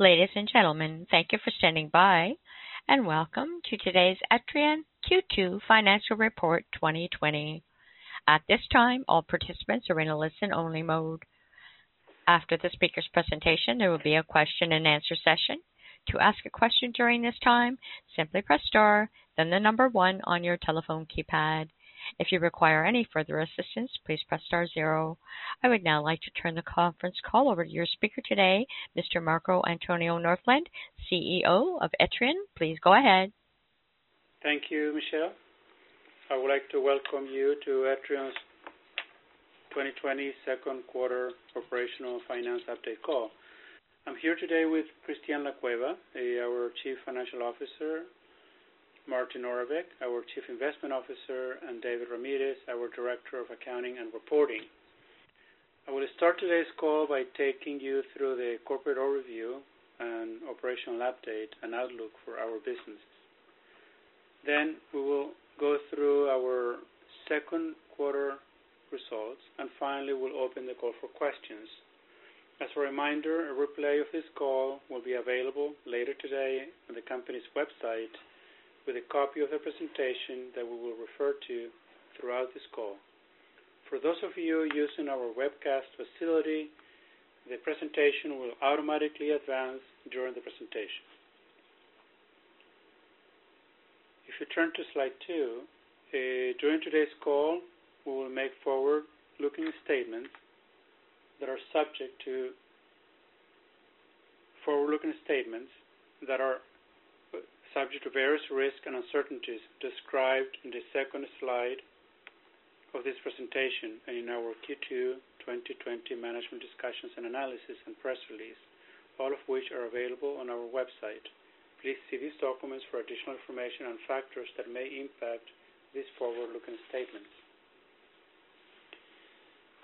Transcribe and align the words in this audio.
Ladies 0.00 0.28
and 0.36 0.48
gentlemen, 0.52 1.08
thank 1.10 1.32
you 1.32 1.38
for 1.42 1.50
standing 1.58 1.88
by, 1.92 2.34
and 2.86 3.04
welcome 3.04 3.48
to 3.64 3.76
today's 3.78 4.16
Etrion 4.32 4.82
Q2 5.10 5.58
Financial 5.66 6.16
Report 6.16 6.64
2020. 6.74 7.64
At 8.28 8.42
this 8.48 8.60
time, 8.70 9.04
all 9.08 9.22
participants 9.22 9.88
are 9.90 9.98
in 9.98 10.06
a 10.06 10.16
listen-only 10.16 10.84
mode. 10.84 11.24
After 12.28 12.56
the 12.56 12.70
speaker's 12.72 13.08
presentation, 13.12 13.78
there 13.78 13.90
will 13.90 13.98
be 13.98 14.14
a 14.14 14.22
question-and-answer 14.22 15.16
session. 15.24 15.58
To 16.10 16.20
ask 16.20 16.38
a 16.46 16.50
question 16.50 16.92
during 16.92 17.22
this 17.22 17.38
time, 17.42 17.76
simply 18.14 18.42
press 18.42 18.60
star, 18.66 19.10
then 19.36 19.50
the 19.50 19.58
number 19.58 19.88
one 19.88 20.20
on 20.22 20.44
your 20.44 20.58
telephone 20.58 21.06
keypad. 21.06 21.70
If 22.18 22.32
you 22.32 22.40
require 22.40 22.84
any 22.84 23.06
further 23.12 23.40
assistance, 23.40 23.90
please 24.04 24.20
press 24.28 24.40
star 24.46 24.66
zero. 24.66 25.18
I 25.62 25.68
would 25.68 25.84
now 25.84 26.02
like 26.02 26.20
to 26.22 26.30
turn 26.30 26.54
the 26.54 26.62
conference 26.62 27.16
call 27.24 27.48
over 27.50 27.64
to 27.64 27.70
your 27.70 27.86
speaker 27.86 28.22
today, 28.26 28.66
Mr. 28.96 29.22
Marco 29.22 29.62
Antonio 29.68 30.18
Northland, 30.18 30.68
CEO 31.10 31.80
of 31.80 31.90
Etrion. 32.00 32.34
Please 32.56 32.78
go 32.82 32.94
ahead. 32.94 33.32
Thank 34.42 34.64
you, 34.70 34.94
Michelle. 34.94 35.32
I 36.30 36.36
would 36.36 36.48
like 36.48 36.68
to 36.70 36.80
welcome 36.80 37.26
you 37.32 37.56
to 37.64 37.70
Etrion's 37.94 38.36
2020 39.70 40.32
second 40.44 40.82
quarter 40.90 41.30
operational 41.56 42.20
finance 42.28 42.62
update 42.68 43.00
call. 43.04 43.30
I'm 44.06 44.16
here 44.22 44.36
today 44.36 44.64
with 44.64 44.86
Christian 45.04 45.44
Lacueva, 45.44 45.92
eh, 46.16 46.40
our 46.40 46.70
Chief 46.82 46.96
Financial 47.04 47.42
Officer, 47.42 48.08
Martin 49.08 49.42
Oravec, 49.42 49.88
our 50.04 50.20
Chief 50.34 50.44
Investment 50.52 50.92
Officer, 50.92 51.56
and 51.66 51.80
David 51.80 52.08
Ramirez, 52.12 52.60
our 52.68 52.92
Director 52.92 53.40
of 53.40 53.48
Accounting 53.48 53.96
and 53.96 54.12
Reporting. 54.12 54.68
I 55.88 55.92
will 55.92 56.04
start 56.16 56.38
today's 56.38 56.68
call 56.76 57.08
by 57.08 57.24
taking 57.32 57.80
you 57.80 58.02
through 58.12 58.36
the 58.36 58.60
corporate 58.68 58.98
overview 58.98 59.64
and 59.98 60.44
operational 60.44 61.00
update 61.00 61.56
and 61.62 61.74
outlook 61.74 62.12
for 62.28 62.36
our 62.36 62.60
business. 62.60 63.00
Then 64.44 64.76
we 64.92 65.00
will 65.00 65.32
go 65.58 65.78
through 65.88 66.28
our 66.28 66.76
second 67.26 67.76
quarter 67.96 68.36
results, 68.92 69.40
and 69.58 69.70
finally, 69.80 70.12
we'll 70.12 70.36
open 70.36 70.66
the 70.66 70.76
call 70.76 70.92
for 71.00 71.08
questions. 71.08 71.64
As 72.60 72.68
a 72.76 72.80
reminder, 72.80 73.48
a 73.48 73.54
replay 73.56 74.00
of 74.00 74.06
this 74.12 74.28
call 74.36 74.80
will 74.90 75.02
be 75.02 75.14
available 75.14 75.72
later 75.86 76.12
today 76.20 76.68
on 76.90 76.94
the 76.94 77.08
company's 77.08 77.48
website 77.56 78.12
with 78.88 78.96
a 78.96 79.04
copy 79.12 79.44
of 79.44 79.52
the 79.52 79.60
presentation 79.60 80.48
that 80.56 80.64
we 80.64 80.72
will 80.72 80.96
refer 80.96 81.36
to 81.44 81.68
throughout 82.16 82.48
this 82.56 82.64
call. 82.72 82.96
For 83.92 84.00
those 84.00 84.16
of 84.24 84.32
you 84.40 84.64
using 84.72 85.12
our 85.12 85.28
webcast 85.36 85.92
facility, 85.92 86.72
the 87.44 87.60
presentation 87.60 88.40
will 88.40 88.56
automatically 88.64 89.36
advance 89.36 89.84
during 90.10 90.32
the 90.32 90.40
presentation. 90.40 91.04
If 94.24 94.40
you 94.40 94.48
turn 94.56 94.72
to 94.72 94.82
slide 94.96 95.12
two, 95.20 95.68
uh, 96.16 96.56
during 96.56 96.80
today's 96.80 97.12
call, 97.20 97.60
we 98.06 98.12
will 98.12 98.32
make 98.32 98.56
forward-looking 98.64 99.68
statements 99.84 100.32
that 101.40 101.52
are 101.52 101.60
subject 101.76 102.16
to 102.24 102.56
forward-looking 104.64 105.12
statements 105.24 105.68
that 106.26 106.40
are 106.40 106.64
subject 107.74 108.04
to 108.04 108.10
various 108.10 108.42
risks 108.50 108.84
and 108.86 108.96
uncertainties 108.96 109.60
described 109.80 110.56
in 110.64 110.70
the 110.70 110.82
second 110.92 111.26
slide 111.40 111.80
of 112.96 113.04
this 113.04 113.16
presentation 113.20 114.00
and 114.08 114.16
in 114.16 114.28
our 114.32 114.56
Q2 114.64 115.20
2020 115.44 116.12
management 116.20 116.60
discussions 116.60 117.12
and 117.16 117.24
analysis 117.24 117.80
and 117.88 117.96
press 118.04 118.20
release, 118.28 118.58
all 119.16 119.32
of 119.32 119.40
which 119.48 119.64
are 119.72 119.88
available 119.88 120.36
on 120.40 120.52
our 120.52 120.68
website. 120.68 121.24
Please 121.80 121.96
see 122.10 122.20
these 122.20 122.36
documents 122.40 122.84
for 122.90 123.00
additional 123.00 123.38
information 123.38 123.88
on 123.88 123.96
factors 124.04 124.48
that 124.60 124.68
may 124.68 124.88
impact 125.00 125.46
these 125.94 126.08
forward-looking 126.20 126.76
statements. 126.92 127.32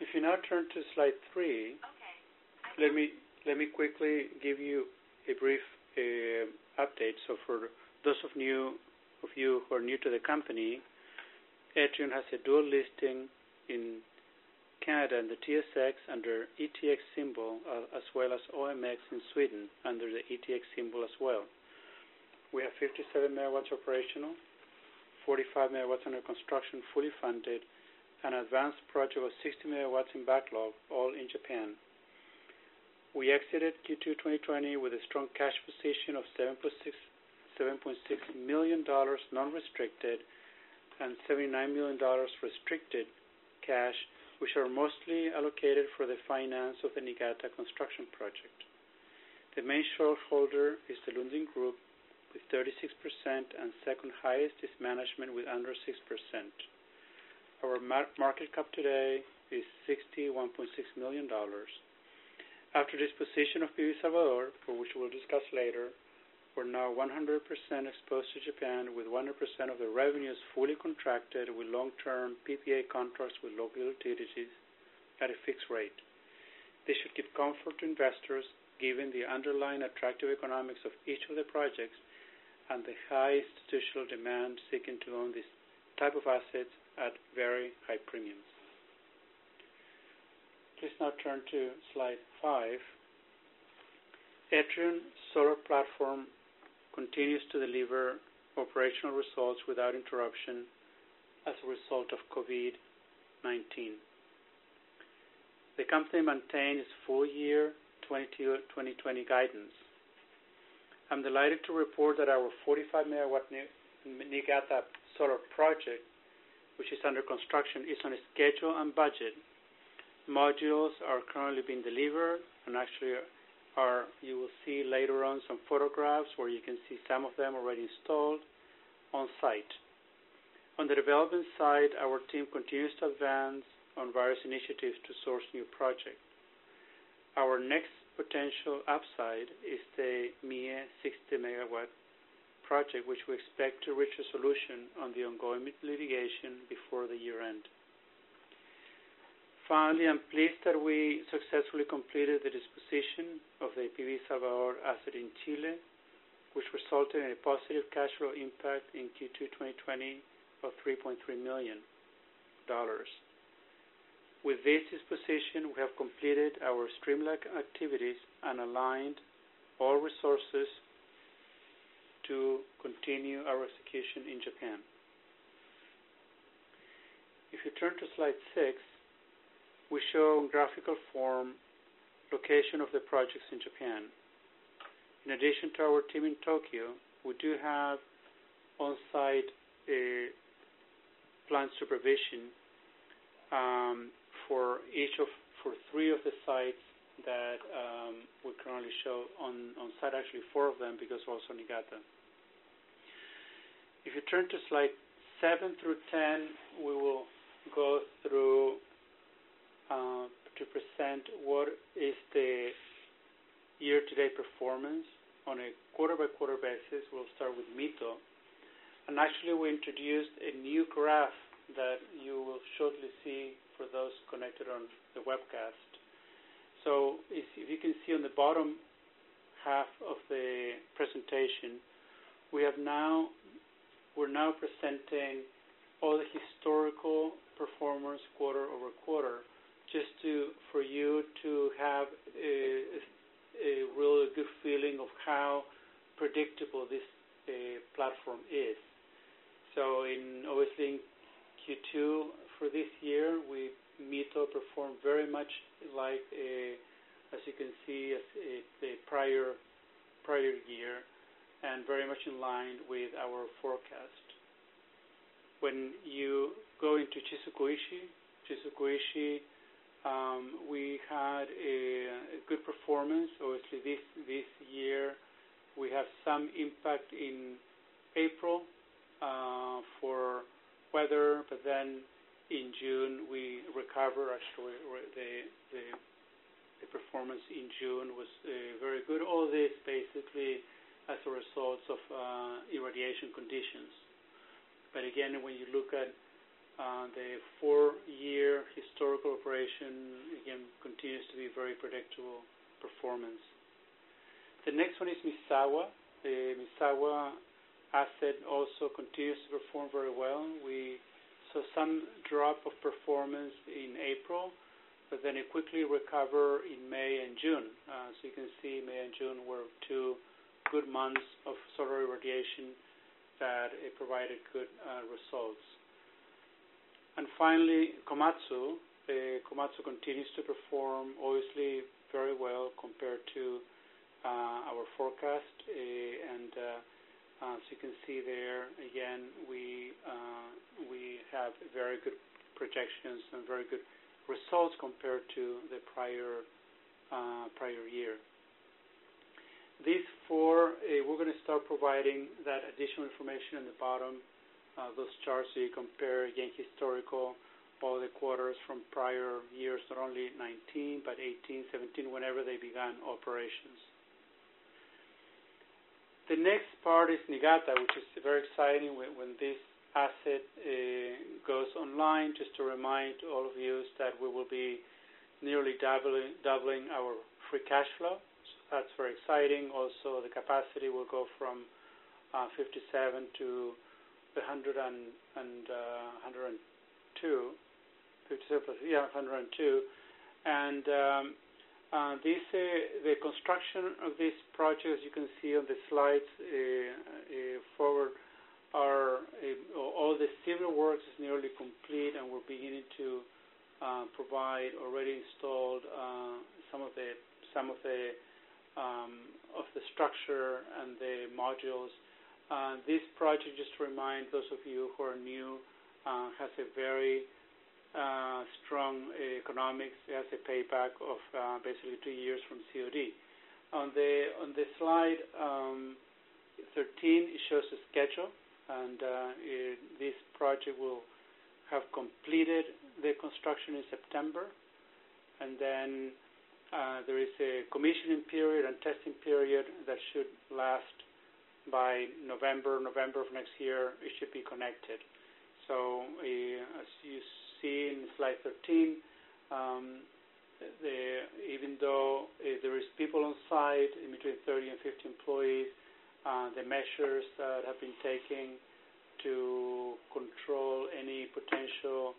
If 0.00 0.12
you 0.12 0.20
now 0.20 0.36
turn 0.48 0.68
to 0.68 0.80
slide 0.92 1.16
three, 1.32 1.80
let 2.76 2.92
me 2.92 3.66
quickly 3.72 4.34
give 4.42 4.58
you 4.58 4.90
a 5.30 5.38
brief 5.38 5.62
uh, 5.96 6.50
update. 6.78 7.16
So 7.26 7.36
for 7.46 7.70
those 8.04 8.16
of 8.24 8.36
you 8.36 8.74
who 9.20 9.74
are 9.74 9.80
new 9.80 9.98
to 9.98 10.10
the 10.10 10.18
company, 10.18 10.80
Etrion 11.76 12.12
has 12.12 12.24
a 12.32 12.38
dual 12.44 12.62
listing 12.62 13.28
in 13.68 13.98
Canada 14.84 15.18
and 15.18 15.30
the 15.30 15.40
TSX 15.40 15.94
under 16.12 16.46
ETX 16.60 16.98
symbol, 17.16 17.58
uh, 17.64 17.96
as 17.96 18.04
well 18.14 18.32
as 18.32 18.40
OMX 18.52 19.00
in 19.10 19.20
Sweden 19.32 19.68
under 19.84 20.06
the 20.06 20.20
ETX 20.28 20.60
symbol 20.76 21.02
as 21.02 21.14
well. 21.20 21.42
We 22.52 22.62
have 22.62 22.72
57 22.78 23.32
megawatts 23.32 23.72
operational, 23.72 24.36
45 25.26 25.70
megawatts 25.70 26.06
under 26.06 26.20
construction, 26.20 26.82
fully 26.92 27.10
funded, 27.20 27.62
and 28.22 28.34
an 28.34 28.44
advanced 28.44 28.78
project 28.92 29.18
of 29.18 29.32
60 29.42 29.68
megawatts 29.68 30.14
in 30.14 30.24
backlog, 30.24 30.72
all 30.90 31.10
in 31.16 31.28
Japan. 31.32 31.74
We 33.14 33.30
exited 33.30 33.78
Q2 33.86 34.18
2020 34.42 34.76
with 34.76 34.92
a 34.92 34.98
strong 35.06 35.30
cash 35.38 35.54
position 35.62 36.18
of 36.18 36.26
$7.6 36.34 36.58
million 38.34 38.82
non-restricted 38.82 40.18
and 40.98 41.14
$79 41.30 41.74
million 41.74 41.94
restricted 42.42 43.06
cash, 43.62 43.94
which 44.42 44.58
are 44.58 44.68
mostly 44.68 45.30
allocated 45.30 45.86
for 45.96 46.10
the 46.10 46.18
finance 46.26 46.76
of 46.82 46.90
the 46.98 47.00
Niigata 47.00 47.54
construction 47.54 48.10
project. 48.10 48.66
The 49.54 49.62
main 49.62 49.86
shareholder 49.94 50.82
is 50.90 50.98
the 51.06 51.14
Lundin 51.14 51.46
Group 51.54 51.78
with 52.34 52.42
36%, 52.50 52.66
and 53.54 53.70
second 53.86 54.10
highest 54.26 54.58
is 54.66 54.74
management 54.82 55.30
with 55.30 55.46
under 55.46 55.70
6%. 55.70 55.86
Our 57.62 57.78
market 58.18 58.50
cap 58.50 58.66
today 58.74 59.22
is 59.54 59.62
$61.6 59.86 60.66
million. 60.98 61.30
After 62.74 62.98
disposition 62.98 63.62
of 63.62 63.70
PV 63.78 64.02
Salvador, 64.02 64.50
for 64.66 64.74
which 64.74 64.90
we'll 64.98 65.08
discuss 65.08 65.46
later, 65.54 65.94
we're 66.56 66.66
now 66.66 66.90
100% 66.90 67.38
exposed 67.38 68.28
to 68.34 68.42
Japan, 68.42 68.98
with 68.98 69.06
100% 69.06 69.30
of 69.70 69.78
the 69.78 69.86
revenues 69.86 70.36
fully 70.54 70.74
contracted 70.74 71.54
with 71.54 71.70
long-term 71.70 72.34
PPA 72.42 72.90
contracts 72.90 73.38
with 73.46 73.54
local 73.54 73.82
utilities 73.82 74.50
at 75.22 75.30
a 75.30 75.38
fixed 75.46 75.70
rate. 75.70 75.94
This 76.86 76.98
should 76.98 77.14
give 77.14 77.30
comfort 77.38 77.78
to 77.78 77.86
investors 77.86 78.44
given 78.82 79.14
the 79.14 79.22
underlying 79.22 79.82
attractive 79.86 80.30
economics 80.34 80.82
of 80.84 80.90
each 81.06 81.22
of 81.30 81.38
the 81.38 81.46
projects 81.46 81.94
and 82.70 82.82
the 82.82 82.98
high 83.06 83.38
institutional 83.38 84.10
demand 84.10 84.58
seeking 84.70 84.98
to 85.06 85.14
own 85.14 85.30
this 85.30 85.46
type 85.94 86.18
of 86.18 86.26
assets 86.26 86.74
at 86.98 87.14
very 87.38 87.70
high 87.86 88.02
premiums. 88.10 88.42
Please 90.78 90.90
now 91.00 91.12
turn 91.22 91.40
to 91.50 91.70
slide 91.94 92.18
five. 92.44 92.76
Etrion 94.52 95.00
Solar 95.32 95.56
Platform 95.66 96.28
continues 96.94 97.40
to 97.50 97.58
deliver 97.58 98.20
operational 98.60 99.16
results 99.16 99.64
without 99.66 99.96
interruption 99.96 100.68
as 101.48 101.56
a 101.64 101.66
result 101.66 102.12
of 102.12 102.20
COVID-19. 102.28 103.96
The 105.80 105.84
company 105.88 106.20
maintains 106.20 106.84
its 106.84 106.94
full 107.08 107.24
year 107.24 107.72
2020 108.06 108.92
guidance. 109.24 109.72
I'm 111.10 111.22
delighted 111.24 111.64
to 111.66 111.72
report 111.72 112.20
that 112.20 112.28
our 112.28 112.52
45 112.64 113.06
MW 113.06 113.40
Niigata 114.04 114.84
solar 115.16 115.40
project, 115.56 116.04
which 116.76 116.92
is 116.92 117.00
under 117.08 117.22
construction, 117.24 117.88
is 117.88 117.96
on 118.04 118.12
schedule 118.36 118.76
and 118.76 118.94
budget. 118.94 119.32
Modules 120.28 120.96
are 121.04 121.20
currently 121.32 121.62
being 121.66 121.82
delivered, 121.82 122.40
and 122.66 122.76
actually, 122.76 123.20
are, 123.76 124.04
you 124.22 124.38
will 124.38 124.54
see 124.64 124.84
later 124.84 125.24
on 125.24 125.40
some 125.46 125.58
photographs 125.68 126.28
where 126.36 126.48
you 126.48 126.60
can 126.64 126.78
see 126.88 126.96
some 127.08 127.24
of 127.24 127.32
them 127.36 127.54
already 127.54 127.86
installed 127.90 128.40
on 129.12 129.28
site. 129.40 129.68
On 130.78 130.88
the 130.88 130.94
development 130.94 131.44
side, 131.58 131.90
our 132.00 132.18
team 132.32 132.46
continues 132.50 132.90
to 132.98 133.06
advance 133.12 133.62
on 133.96 134.12
various 134.12 134.38
initiatives 134.44 134.98
to 135.06 135.12
source 135.24 135.44
new 135.52 135.64
projects. 135.76 136.24
Our 137.36 137.58
next 137.58 137.94
potential 138.16 138.82
upside 138.86 139.50
is 139.62 139.82
the 139.96 140.30
Mie 140.42 140.86
60 141.02 141.36
megawatt 141.36 141.90
project, 142.66 143.06
which 143.06 143.22
we 143.28 143.34
expect 143.34 143.84
to 143.84 143.94
reach 143.94 144.14
a 144.18 144.26
solution 144.32 144.88
on 145.02 145.12
the 145.12 145.26
ongoing 145.26 145.68
litigation 145.82 146.64
before 146.70 147.06
the 147.06 147.18
year-end. 147.18 147.66
Finally, 149.68 150.04
I'm 150.06 150.20
pleased 150.28 150.60
that 150.68 150.76
we 150.76 151.24
successfully 151.32 151.88
completed 151.88 152.44
the 152.44 152.52
disposition 152.52 153.40
of 153.64 153.72
the 153.72 153.88
PV 153.96 154.20
Salvador 154.28 154.76
asset 154.84 155.16
in 155.16 155.32
Chile, 155.44 155.80
which 156.52 156.68
resulted 156.76 157.24
in 157.24 157.32
a 157.32 157.40
positive 157.40 157.88
cash 157.88 158.12
flow 158.20 158.36
impact 158.36 158.92
in 158.92 159.08
Q2 159.16 159.56
2020 159.80 160.20
of 160.68 160.76
$3.3 160.84 161.16
million. 161.40 161.80
With 164.44 164.60
this 164.68 164.84
disposition, 164.92 165.72
we 165.72 165.80
have 165.80 165.96
completed 165.96 166.60
our 166.60 166.84
streamlined 167.00 167.48
activities 167.56 168.20
and 168.44 168.60
aligned 168.60 169.16
all 169.80 169.96
resources 169.96 170.68
to 172.28 172.60
continue 172.84 173.40
our 173.48 173.64
execution 173.64 174.28
in 174.28 174.44
Japan. 174.44 174.78
If 177.52 177.64
you 177.64 177.72
turn 177.80 177.96
to 177.96 178.06
slide 178.16 178.36
six, 178.52 178.76
we 179.94 180.02
show 180.10 180.42
in 180.42 180.50
graphical 180.50 180.98
form 181.14 181.54
location 182.34 182.82
of 182.82 182.90
the 182.90 182.98
projects 182.98 183.46
in 183.54 183.62
Japan. 183.62 184.10
In 185.22 185.38
addition 185.38 185.70
to 185.78 185.86
our 185.86 186.02
team 186.10 186.26
in 186.26 186.34
Tokyo, 186.42 186.98
we 187.22 187.38
do 187.38 187.54
have 187.62 188.02
on-site 188.82 189.46
uh, 189.86 190.26
plant 191.46 191.70
supervision 191.78 192.50
um, 193.54 194.10
for 194.50 194.82
each 194.90 195.14
of 195.22 195.30
for 195.62 195.78
three 195.94 196.10
of 196.10 196.18
the 196.26 196.34
sites 196.44 196.82
that 197.24 197.62
um, 197.70 198.26
we 198.42 198.50
currently 198.58 198.90
show 199.06 199.30
on 199.38 199.78
on 199.78 199.94
site, 200.02 200.10
actually 200.10 200.42
four 200.50 200.66
of 200.66 200.74
them, 200.82 200.98
because 200.98 201.22
also 201.30 201.54
Niigata. 201.54 202.02
If 204.02 204.18
you 204.18 204.26
turn 204.26 204.50
to 204.50 204.58
slide 204.68 204.90
seven 205.40 205.78
through 205.80 205.96
10, 206.10 206.84
we 206.84 206.92
will 206.92 207.24
go 207.72 208.00
through 208.26 208.82
Uh, 209.90 210.32
to 210.56 210.64
present 210.70 211.22
what 211.42 211.68
is 211.98 212.14
the 212.32 212.70
year-to-date 213.80 214.32
performance 214.38 215.04
on 215.46 215.58
a 215.58 215.74
quarter-by-quarter 215.96 216.56
basis. 216.62 217.04
We'll 217.12 217.28
start 217.36 217.52
with 217.58 217.66
Mito. 217.74 218.16
And 219.08 219.18
actually, 219.18 219.52
we 219.52 219.68
introduced 219.68 220.30
a 220.40 220.56
new 220.62 220.86
graph 220.88 221.34
that 221.76 221.98
you 222.16 222.40
will 222.40 222.62
shortly 222.78 223.10
see 223.24 223.58
for 223.76 223.84
those 223.92 224.14
connected 224.30 224.70
on 224.70 224.86
the 225.12 225.20
webcast. 225.26 225.74
So 226.84 227.20
if 227.28 227.44
you 227.58 227.76
can 227.76 227.92
see 228.06 228.14
on 228.14 228.22
the 228.22 228.32
bottom 228.36 228.76
half 229.64 229.90
of 230.06 230.16
the 230.30 230.78
presentation, 230.94 231.82
we're 232.52 232.78
now 232.78 233.28
presenting 234.16 235.42
all 236.00 236.16
the 236.16 236.28
historical 236.30 237.32
performance 237.58 238.20
quarter-over-quarter, 238.38 239.42
just 239.94 240.10
for 240.74 240.82
you 240.82 241.22
to 241.42 241.70
have 241.78 242.10
a 242.34 243.86
really 243.96 244.26
good 244.34 244.50
feeling 244.60 244.98
of 244.98 245.06
how 245.24 245.62
predictable 246.18 246.82
this 246.90 247.06
uh, 247.46 247.78
platform 247.94 248.42
is. 248.50 248.74
So 249.78 250.02
in 250.02 250.42
obviously, 250.50 250.98
in 250.98 251.00
Q2 251.62 252.26
for 252.58 252.66
this 252.74 252.90
year, 253.02 253.38
we 253.46 253.70
Mito 254.02 254.50
performed 254.50 254.98
very 255.02 255.30
much 255.30 255.50
like, 255.94 256.26
as 257.30 257.38
you 257.46 257.54
can 257.54 257.70
see, 257.86 258.18
as 258.18 258.24
the 258.82 258.98
prior 259.06 259.54
prior 260.26 260.58
year, 260.66 261.06
and 261.62 261.86
very 261.86 262.08
much 262.08 262.18
in 262.26 262.40
line 262.40 262.82
with 262.90 263.14
our 263.14 263.46
forecast. 263.62 264.26
When 265.60 265.92
you 266.02 266.56
go 266.80 266.96
into 266.96 267.20
Shizuku-Ishi, 267.20 268.02
Um, 270.04 270.68
we 270.68 271.00
had 271.08 271.48
a 271.48 272.08
good 272.48 272.60
performance. 272.64 273.30
Obviously, 273.40 273.80
this 273.84 274.02
this 274.28 274.48
year, 274.68 275.16
we 275.80 275.88
have 275.90 276.04
some 276.24 276.50
impact 276.52 277.12
in 277.12 277.56
April 278.16 278.62
uh, 279.22 279.80
for 280.00 280.44
weather, 280.92 281.42
but 281.48 281.64
then 281.64 282.04
in 282.50 282.70
June, 282.80 283.24
we 283.32 283.64
recover. 283.72 284.36
Actually, 284.36 284.76
the 285.72 286.86
performance 286.92 287.40
in 287.48 287.72
June 287.80 288.12
was 288.12 288.28
uh, 288.44 288.76
very 288.84 289.00
good. 289.08 289.24
All 289.24 289.48
this 289.48 289.72
basically 289.88 290.60
as 291.08 291.16
a 291.24 291.32
result 291.32 291.80
of 291.88 292.00
uh, 292.12 292.60
irradiation 292.68 293.32
conditions. 293.32 293.92
But 294.92 295.04
again, 295.04 295.40
when 295.40 295.56
you 295.56 295.66
look 295.72 295.92
at 295.96 296.12
Uh, 296.74 297.06
the 297.14 297.38
four-year 297.62 298.66
historical 298.74 299.38
operation, 299.38 300.18
again, 300.42 300.66
continues 300.82 301.22
to 301.30 301.38
be 301.38 301.46
very 301.54 301.78
predictable 301.78 302.42
performance. 302.82 303.38
The 304.66 304.74
next 304.74 304.98
one 304.98 305.06
is 305.06 305.20
Misawa. 305.22 305.86
The 306.26 306.58
Misawa 306.58 307.38
asset 307.94 308.42
also 308.50 308.90
continues 308.90 309.38
to 309.46 309.62
perform 309.62 309.86
very 309.94 310.10
well. 310.10 310.42
We 310.66 310.98
saw 311.54 311.62
some 311.78 312.10
drop 312.26 312.58
of 312.66 312.74
performance 312.82 313.54
in 313.70 313.94
April, 313.94 314.50
but 315.14 315.22
then 315.22 315.38
it 315.38 315.46
quickly 315.54 315.86
recover 315.86 316.66
in 316.66 316.90
May 316.90 317.22
and 317.22 317.38
June. 317.38 317.70
Uh, 317.86 318.10
so 318.18 318.20
you 318.26 318.34
can 318.34 318.50
see 318.58 318.82
May 318.82 319.06
and 319.06 319.14
June 319.14 319.46
were 319.46 319.70
two 319.86 320.18
good 320.74 320.90
months 320.90 321.22
of 321.46 321.54
solar 321.78 322.02
irradiation 322.02 322.74
that 323.38 323.70
it 323.78 323.94
provided 323.94 324.42
good 324.50 324.66
uh, 324.82 325.06
results. 325.06 325.62
And 327.16 327.26
finally, 327.38 327.94
Komatsu. 328.08 328.80
Uh, 329.04 329.38
Komatsu 329.44 329.84
continues 329.84 330.26
to 330.36 330.42
perform 330.42 331.14
obviously 331.22 331.84
very 332.10 332.34
well 332.34 332.70
compared 332.80 333.20
to 333.34 333.60
uh, 334.24 334.72
our 334.72 334.84
forecast. 334.96 335.54
Uh, 335.68 336.34
and 336.34 336.50
uh, 336.56 337.54
as 337.54 337.62
you 337.70 337.76
can 337.76 337.92
see 338.06 338.24
there, 338.24 338.72
again, 338.80 339.28
we 339.44 339.92
we 340.88 341.20
have 341.28 341.52
very 341.76 342.00
good 342.02 342.16
projections 342.56 343.20
and 343.36 343.44
very 343.46 343.68
good 343.68 343.84
results 344.26 344.74
compared 344.80 345.28
to 345.34 345.60
the 345.68 345.78
prior 345.92 346.42
prior 347.54 347.84
year. 347.86 348.16
These 349.84 350.06
four, 350.26 350.80
uh, 350.80 351.04
we're 351.04 351.20
going 351.20 351.28
to 351.28 351.42
start 351.44 351.68
providing 351.68 352.32
that 352.48 352.64
additional 352.72 353.04
information 353.04 353.60
in 353.60 353.64
the 353.68 353.76
bottom 353.76 354.24
Uh, 354.74 354.90
those 354.98 355.12
charts 355.24 355.46
so 355.54 355.60
you 355.60 355.70
compare, 355.70 356.26
again, 356.26 356.50
historical, 356.58 357.38
all 357.84 358.00
the 358.00 358.08
quarters 358.16 358.56
from 358.66 358.80
prior 358.90 359.44
years, 359.52 359.78
not 359.92 360.00
only 360.00 360.32
2019, 360.40 361.04
but 361.04 361.20
2018, 361.20 362.08
2017, 362.08 362.08
whenever 362.08 362.40
they 362.40 362.56
began 362.56 362.96
operations. 363.04 363.76
The 366.32 366.40
next 366.40 366.72
part 366.80 367.12
is 367.12 367.20
Niigata, 367.28 367.76
which 367.76 367.92
is 368.00 368.08
very 368.24 368.48
exciting 368.48 368.96
when 368.96 369.36
this 369.36 369.60
asset 369.92 370.40
uh, 370.64 371.12
goes 371.44 371.68
online. 371.76 372.32
Just 372.32 372.56
to 372.56 372.64
remind 372.64 373.20
all 373.28 373.44
of 373.44 373.52
you 373.60 373.84
that 374.00 374.16
we 374.16 374.32
will 374.32 374.48
be 374.48 374.80
nearly 375.44 375.76
doubling 375.76 376.88
our 376.88 377.20
free 377.52 377.60
cash 377.68 377.86
flow. 378.00 378.16
That's 378.72 378.88
very 378.96 379.12
exciting. 379.20 379.68
Also, 379.68 380.24
the 380.24 380.32
capacity 380.32 380.88
will 380.88 381.04
go 381.04 381.28
from 381.36 381.68
uh, 382.32 382.48
57 382.56 383.28
to 383.44 383.76
102. 384.42 384.74
Uh, 385.70 386.10
52 388.28 388.60
plus. 388.64 388.76
Yeah, 388.82 389.06
102. 389.12 389.46
And 390.44 390.84
um, 390.88 391.34
uh, 391.92 392.16
these, 392.24 392.42
uh, 392.52 392.58
The 393.06 393.14
construction 393.22 393.94
of 394.02 394.18
this 394.18 394.34
project, 394.52 394.98
as 394.98 395.02
you 395.04 395.10
can 395.14 395.28
see 395.40 395.56
on 395.56 395.64
the 395.70 395.78
slides 395.88 396.26
forward, 397.76 398.18
are 398.74 399.22
all 399.78 400.18
the 400.18 400.26
civil 400.42 400.74
works 400.74 401.06
is 401.06 401.16
nearly 401.22 401.54
complete, 401.54 402.18
and 402.18 402.26
we're 402.26 402.42
beginning 402.50 402.82
to 402.98 403.22
provide 404.18 404.74
already 404.82 405.22
installed 405.22 405.86
some 406.72 406.82
of 406.82 406.90
the 406.98 407.14
some 407.54 407.70
of 407.70 407.78
the 407.86 408.18
um, 408.74 409.30
of 409.54 409.64
the 409.78 409.80
structure 409.94 410.66
and 410.82 410.98
the 410.98 411.30
modules. 411.30 411.94
Uh, 412.50 412.76
this 412.86 413.00
project, 413.16 413.56
just 413.56 413.72
to 413.78 413.88
remind 413.88 414.26
those 414.28 414.44
of 414.52 414.60
you 414.68 414.92
who 414.96 415.02
are 415.04 415.16
new, 415.16 415.56
uh, 416.04 416.28
has 416.36 416.52
a 416.60 416.68
very 416.76 417.24
uh, 417.96 418.44
strong 418.60 419.08
economics. 419.16 419.96
It 420.04 420.20
has 420.20 420.28
a 420.28 420.40
payback 420.44 420.92
of 421.00 421.20
basically 421.64 421.96
two 422.04 422.12
years 422.12 422.40
from 422.48 422.60
COD. 422.72 423.16
On 423.72 423.90
the 423.94 424.36
on 424.42 424.52
the 424.52 424.68
slide 424.78 425.18
um, 425.40 425.96
13, 426.76 426.84
it 427.32 427.40
shows 427.48 427.64
the 427.72 427.80
schedule, 427.90 428.28
and 428.68 429.00
this 429.98 430.14
project 430.36 430.78
will 430.78 431.00
have 431.70 431.82
completed 431.96 432.76
the 433.00 433.16
construction 433.18 433.74
in 433.80 433.84
September. 433.88 434.52
And 435.40 435.56
then 435.58 436.12
there 437.08 437.18
is 437.18 437.32
a 437.40 437.64
commissioning 437.72 438.22
period 438.30 438.68
and 438.68 438.76
testing 438.84 439.16
period 439.24 439.64
that 439.88 439.96
should 440.12 440.28
last 440.52 440.93
by 441.70 442.06
November 442.20 442.80
November 442.82 443.20
of 443.20 443.28
next 443.32 443.52
year, 443.58 443.96
it 444.04 444.12
should 444.18 444.32
be 444.32 444.42
connected. 444.44 445.00
So 445.68 446.04
eh, 446.20 446.60
as 446.80 446.88
you 447.02 447.20
see 447.60 447.96
in 447.96 448.08
slide 448.16 448.36
13, 448.44 449.00
um, 449.50 450.04
even 451.40 451.76
though 451.80 452.28
eh, 452.44 452.60
there 452.62 452.76
is 452.76 452.84
people 452.96 453.24
on 453.24 453.34
site, 453.48 453.92
in 454.04 454.12
between 454.12 454.36
30 454.46 454.76
and 454.76 454.78
50 454.80 455.08
employees, 455.08 455.68
uh, 456.24 456.48
the 456.56 456.64
measures 456.64 457.24
that 457.36 457.64
have 457.66 457.80
been 457.80 457.96
taken 458.00 458.56
to 459.22 459.96
control 460.12 460.88
any 460.92 461.28
potential 461.32 462.16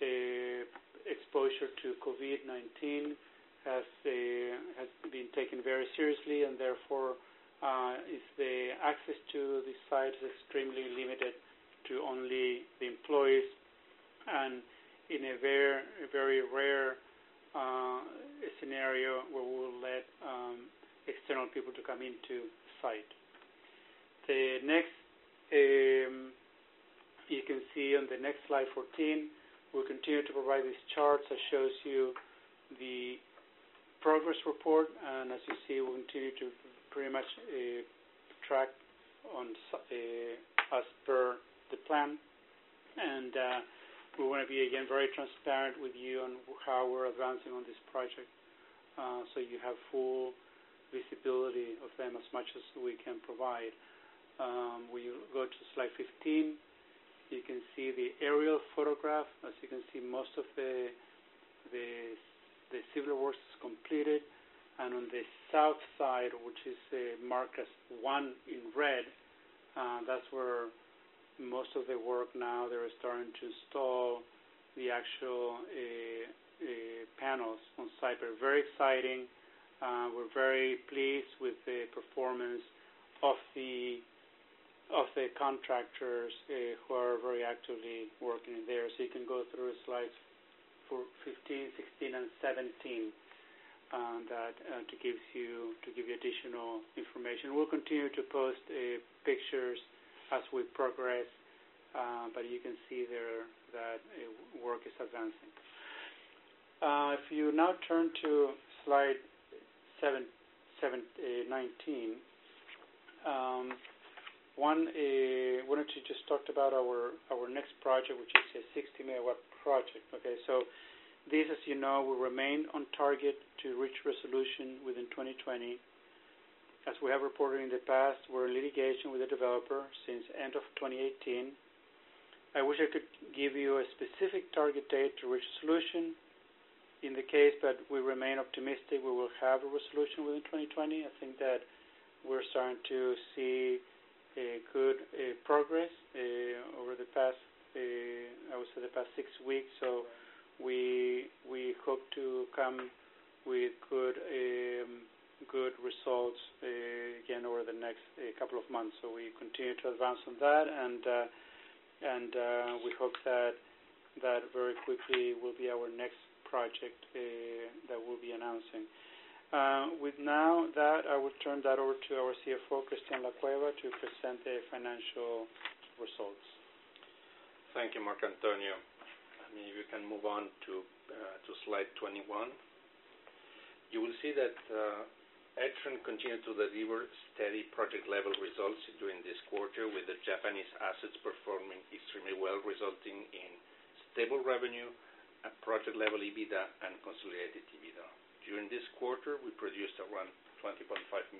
eh, 0.00 0.64
exposure 1.04 1.72
to 1.80 1.96
COVID-19 2.00 3.16
has 3.64 3.84
been 5.12 5.28
taken 5.34 5.60
very 5.62 5.84
seriously, 5.96 6.44
and 6.44 6.56
therefore, 6.56 7.20
Uh, 7.58 7.98
the 8.38 8.70
access 8.82 9.18
to 9.32 9.62
the 9.66 9.74
site 9.90 10.14
is 10.14 10.30
extremely 10.30 10.86
limited 10.94 11.34
to 11.88 12.00
only 12.06 12.62
the 12.78 12.86
employees, 12.86 13.50
and 14.30 14.62
in 15.10 15.24
a 15.24 15.34
very 15.40 15.82
very 16.12 16.42
rare 16.54 17.02
uh, 17.54 17.98
scenario 18.60 19.26
where 19.32 19.42
we 19.42 19.50
will 19.50 19.80
let 19.82 20.06
um, 20.22 20.68
external 21.08 21.46
people 21.50 21.72
to 21.72 21.82
come 21.82 22.02
into 22.02 22.46
the 22.46 22.70
site. 22.82 23.10
The 24.28 24.60
next, 24.62 24.94
um, 25.50 26.30
you 27.32 27.42
can 27.48 27.64
see 27.74 27.96
on 27.96 28.06
the 28.12 28.20
next 28.20 28.44
slide 28.46 28.68
14, 28.74 29.32
we'll 29.72 29.88
continue 29.88 30.22
to 30.22 30.32
provide 30.32 30.64
these 30.64 30.82
charts 30.94 31.24
that 31.32 31.40
shows 31.50 31.72
you 31.84 32.12
the 32.78 33.16
progress 34.04 34.36
report. 34.44 34.92
And 35.00 35.32
as 35.32 35.40
you 35.48 35.56
see, 35.66 35.80
we'll 35.80 35.96
continue 36.04 36.36
to 36.44 36.46
pretty 36.90 37.12
much 37.12 37.26
uh, 37.48 37.82
track 38.46 38.68
on 39.36 39.52
uh, 39.74 40.76
as 40.76 40.84
per 41.06 41.36
the 41.70 41.78
plan. 41.86 42.18
And 42.96 43.32
uh 43.36 43.60
we 44.18 44.26
want 44.26 44.42
to 44.42 44.50
be, 44.50 44.66
again, 44.66 44.90
very 44.90 45.06
transparent 45.14 45.78
with 45.78 45.94
you 45.94 46.26
on 46.26 46.42
how 46.66 46.90
we're 46.90 47.06
advancing 47.06 47.54
on 47.54 47.62
this 47.70 47.78
project, 47.94 48.26
uh, 48.98 49.22
so 49.30 49.38
you 49.38 49.62
have 49.62 49.78
full 49.94 50.34
visibility 50.90 51.78
of 51.86 51.94
them 51.94 52.18
as 52.18 52.26
much 52.34 52.50
as 52.58 52.64
we 52.74 52.98
can 52.98 53.22
provide. 53.22 53.70
Um, 54.42 54.90
when 54.90 55.06
you 55.06 55.22
go 55.30 55.46
to 55.46 55.60
slide 55.78 55.94
15, 55.94 56.58
you 57.30 57.42
can 57.46 57.62
see 57.78 57.94
the 57.94 58.10
aerial 58.18 58.58
photograph. 58.74 59.30
As 59.46 59.54
you 59.62 59.70
can 59.70 59.86
see, 59.94 60.02
most 60.02 60.34
of 60.34 60.46
the 60.58 60.90
civil 62.90 63.14
works 63.22 63.38
is 63.38 63.56
completed. 63.62 64.26
And 64.78 64.94
on 64.94 65.06
the 65.10 65.22
south 65.50 65.82
side, 65.98 66.30
which 66.46 66.62
is 66.62 66.78
uh, 66.94 67.18
marked 67.26 67.58
as 67.58 67.66
one 68.00 68.32
in 68.46 68.62
red, 68.78 69.02
uh, 69.74 70.06
that's 70.06 70.26
where 70.30 70.70
most 71.38 71.70
of 71.74 71.86
the 71.90 71.98
work 71.98 72.28
now, 72.34 72.66
they're 72.70 72.86
starting 72.98 73.30
to 73.42 73.42
install 73.50 74.22
the 74.76 74.90
actual 74.90 75.58
uh, 75.66 76.26
panels 77.18 77.58
on 77.78 77.90
site. 78.00 78.18
Very 78.38 78.62
exciting. 78.66 79.26
We're 79.82 80.30
very 80.34 80.78
pleased 80.90 81.30
with 81.40 81.54
the 81.66 81.86
performance 81.94 82.62
of 83.22 83.38
the 83.54 83.98
of 84.88 85.04
the 85.14 85.28
contractors 85.36 86.32
who 86.48 86.94
are 86.94 87.20
very 87.20 87.44
actively 87.44 88.08
working 88.24 88.56
in 88.56 88.64
there. 88.66 88.88
So 88.96 89.04
you 89.04 89.12
can 89.12 89.28
go 89.28 89.44
through 89.52 89.76
slides 89.84 90.16
for 90.88 91.04
15, 91.28 91.76
16, 91.76 92.16
and 92.16 92.26
17 92.40 93.12
Uh, 93.88 94.20
to 94.84 94.96
give 95.00 95.16
you 96.04 96.12
additional 96.12 96.84
information. 97.00 97.56
We'll 97.56 97.72
continue 97.72 98.12
to 98.12 98.22
post 98.28 98.60
uh, 98.68 99.00
pictures 99.24 99.80
as 100.28 100.44
we 100.52 100.68
progress, 100.76 101.24
uh, 101.96 102.28
but 102.36 102.44
you 102.44 102.60
can 102.60 102.76
see 102.88 103.08
there 103.08 103.48
that 103.72 104.04
work 104.60 104.84
is 104.84 104.92
advancing. 105.00 105.52
If 107.16 107.32
you 107.32 107.48
now 107.56 107.80
turn 107.88 108.12
to 108.22 108.52
slide 108.84 109.16
19. 111.48 112.20
Um, 113.24 113.72
Wanted 114.58 115.88
to 115.94 116.00
just 116.04 116.26
talk 116.28 116.42
about 116.50 116.72
our 116.74 117.12
next 117.48 117.72
project, 117.80 118.18
which 118.18 118.32
is 118.34 118.60
a 118.60 118.62
60-MW 118.76 119.38
project. 119.62 120.04
This, 121.30 121.44
as 121.52 121.60
you 121.68 121.76
know, 121.76 122.00
will 122.00 122.16
remain 122.16 122.64
on 122.72 122.88
target 122.96 123.36
to 123.62 123.76
reach 123.76 124.00
resolution 124.08 124.80
within 124.80 125.04
2020. 125.12 125.76
As 126.88 126.96
we 127.04 127.12
have 127.12 127.20
reported 127.20 127.60
in 127.60 127.68
the 127.68 127.84
past, 127.84 128.16
we're 128.32 128.48
in 128.48 128.56
litigation 128.56 129.12
with 129.12 129.20
the 129.20 129.28
developer 129.28 129.84
since 130.08 130.24
end 130.40 130.56
of 130.56 130.64
2018. 130.80 131.52
I 132.56 132.64
wish 132.64 132.80
I 132.80 132.88
could 132.88 133.04
give 133.36 133.52
you 133.52 133.76
a 133.76 133.84
specific 133.92 134.48
target 134.56 134.88
date 134.88 135.20
to 135.20 135.28
reach 135.28 135.44
solution. 135.60 136.16
In 137.04 137.12
the 137.12 137.22
case 137.22 137.52
but 137.60 137.76
we 137.92 138.00
remain 138.00 138.40
optimistic, 138.40 139.04
we 139.04 139.12
will 139.12 139.30
have 139.36 139.60
a 139.60 139.68
resolution 139.68 140.24
within 140.24 140.40
2020. 140.48 141.04
I 141.04 141.12
think 141.20 141.36
that 141.44 141.60
we're 142.24 142.42
starting 142.56 142.80
to 142.88 143.14
see 143.36 143.84
good 144.72 145.04
progress 145.44 145.92
eh, 146.16 146.56
over 146.80 146.96
the 146.96 147.06
past, 147.12 147.36
eh, 147.76 148.32
I 148.48 148.56
would 148.56 148.70
say, 148.72 148.80
the 148.80 148.92
past 148.96 149.12
six 149.12 149.28
weeks. 149.44 149.68
We 150.62 151.26
we 151.48 151.74
hope 151.86 152.02
to 152.14 152.46
come 152.54 152.90
with 153.46 153.72
good 153.90 154.16
um 154.18 155.06
good 155.46 155.72
results 155.78 156.38
uh, 156.60 157.22
again 157.22 157.46
over 157.46 157.62
the 157.62 157.76
next 157.76 158.02
uh, 158.18 158.34
couple 158.38 158.58
of 158.58 158.66
months. 158.66 158.98
So 159.00 159.14
we 159.14 159.30
continue 159.38 159.78
to 159.86 159.94
advance 159.94 160.18
on 160.26 160.34
that, 160.42 160.66
and 160.66 161.02
uh, 161.06 161.26
and 162.02 162.30
we 162.82 162.90
hope 162.98 163.14
that 163.24 163.54
that 164.22 164.50
very 164.50 164.74
quickly 164.82 165.38
will 165.38 165.54
be 165.54 165.70
our 165.70 165.86
next 165.94 166.18
project 166.42 166.98
that 167.14 167.98
we'll 167.98 168.18
be 168.18 168.34
announcing. 168.34 168.86
With 170.02 170.14
now 170.18 170.66
that, 170.74 171.06
I 171.10 171.16
will 171.16 171.34
turn 171.42 171.62
that 171.62 171.78
over 171.78 171.94
to 171.94 172.12
our 172.18 172.34
CFO, 172.42 172.82
Cristián 172.86 173.22
Lacueva, 173.22 173.70
to 173.82 173.86
present 173.98 174.42
the 174.44 174.62
financial 174.70 175.46
results. 175.98 176.46
Thank 177.74 177.94
you, 177.94 178.02
Marco 178.04 178.26
Antonio. 178.26 178.74
If 179.66 179.74
you 179.74 179.86
can 179.90 180.06
move 180.06 180.22
on 180.22 180.50
to 180.70 180.84
uh, 181.08 181.36
to 181.40 181.50
slide 181.64 181.88
21. 181.96 182.28
You 183.88 184.04
will 184.04 184.12
see 184.20 184.36
that 184.36 184.58
uh, 184.68 185.08
Etrion 185.56 186.04
continued 186.04 186.44
to 186.44 186.52
deliver 186.52 187.08
steady 187.32 187.64
project-level 187.72 188.36
results 188.44 188.78
during 189.00 189.24
this 189.24 189.40
quarter, 189.48 189.88
with 189.88 190.04
the 190.04 190.20
Japanese 190.28 190.68
assets 190.78 191.16
performing 191.24 191.80
extremely 191.88 192.36
well, 192.36 192.60
resulting 192.60 193.24
in 193.32 193.50
stable 194.12 194.44
revenue 194.44 194.92
at 195.48 195.56
project-level 195.64 196.20
EBITDA 196.20 196.62
and 196.84 196.92
consolidated 197.00 197.64
EBITDA. 197.72 198.06
During 198.44 198.68
this 198.68 198.84
quarter, 199.00 199.40
we 199.40 199.50
produced 199.56 199.96
around 199.98 200.28
20.5 200.60 200.84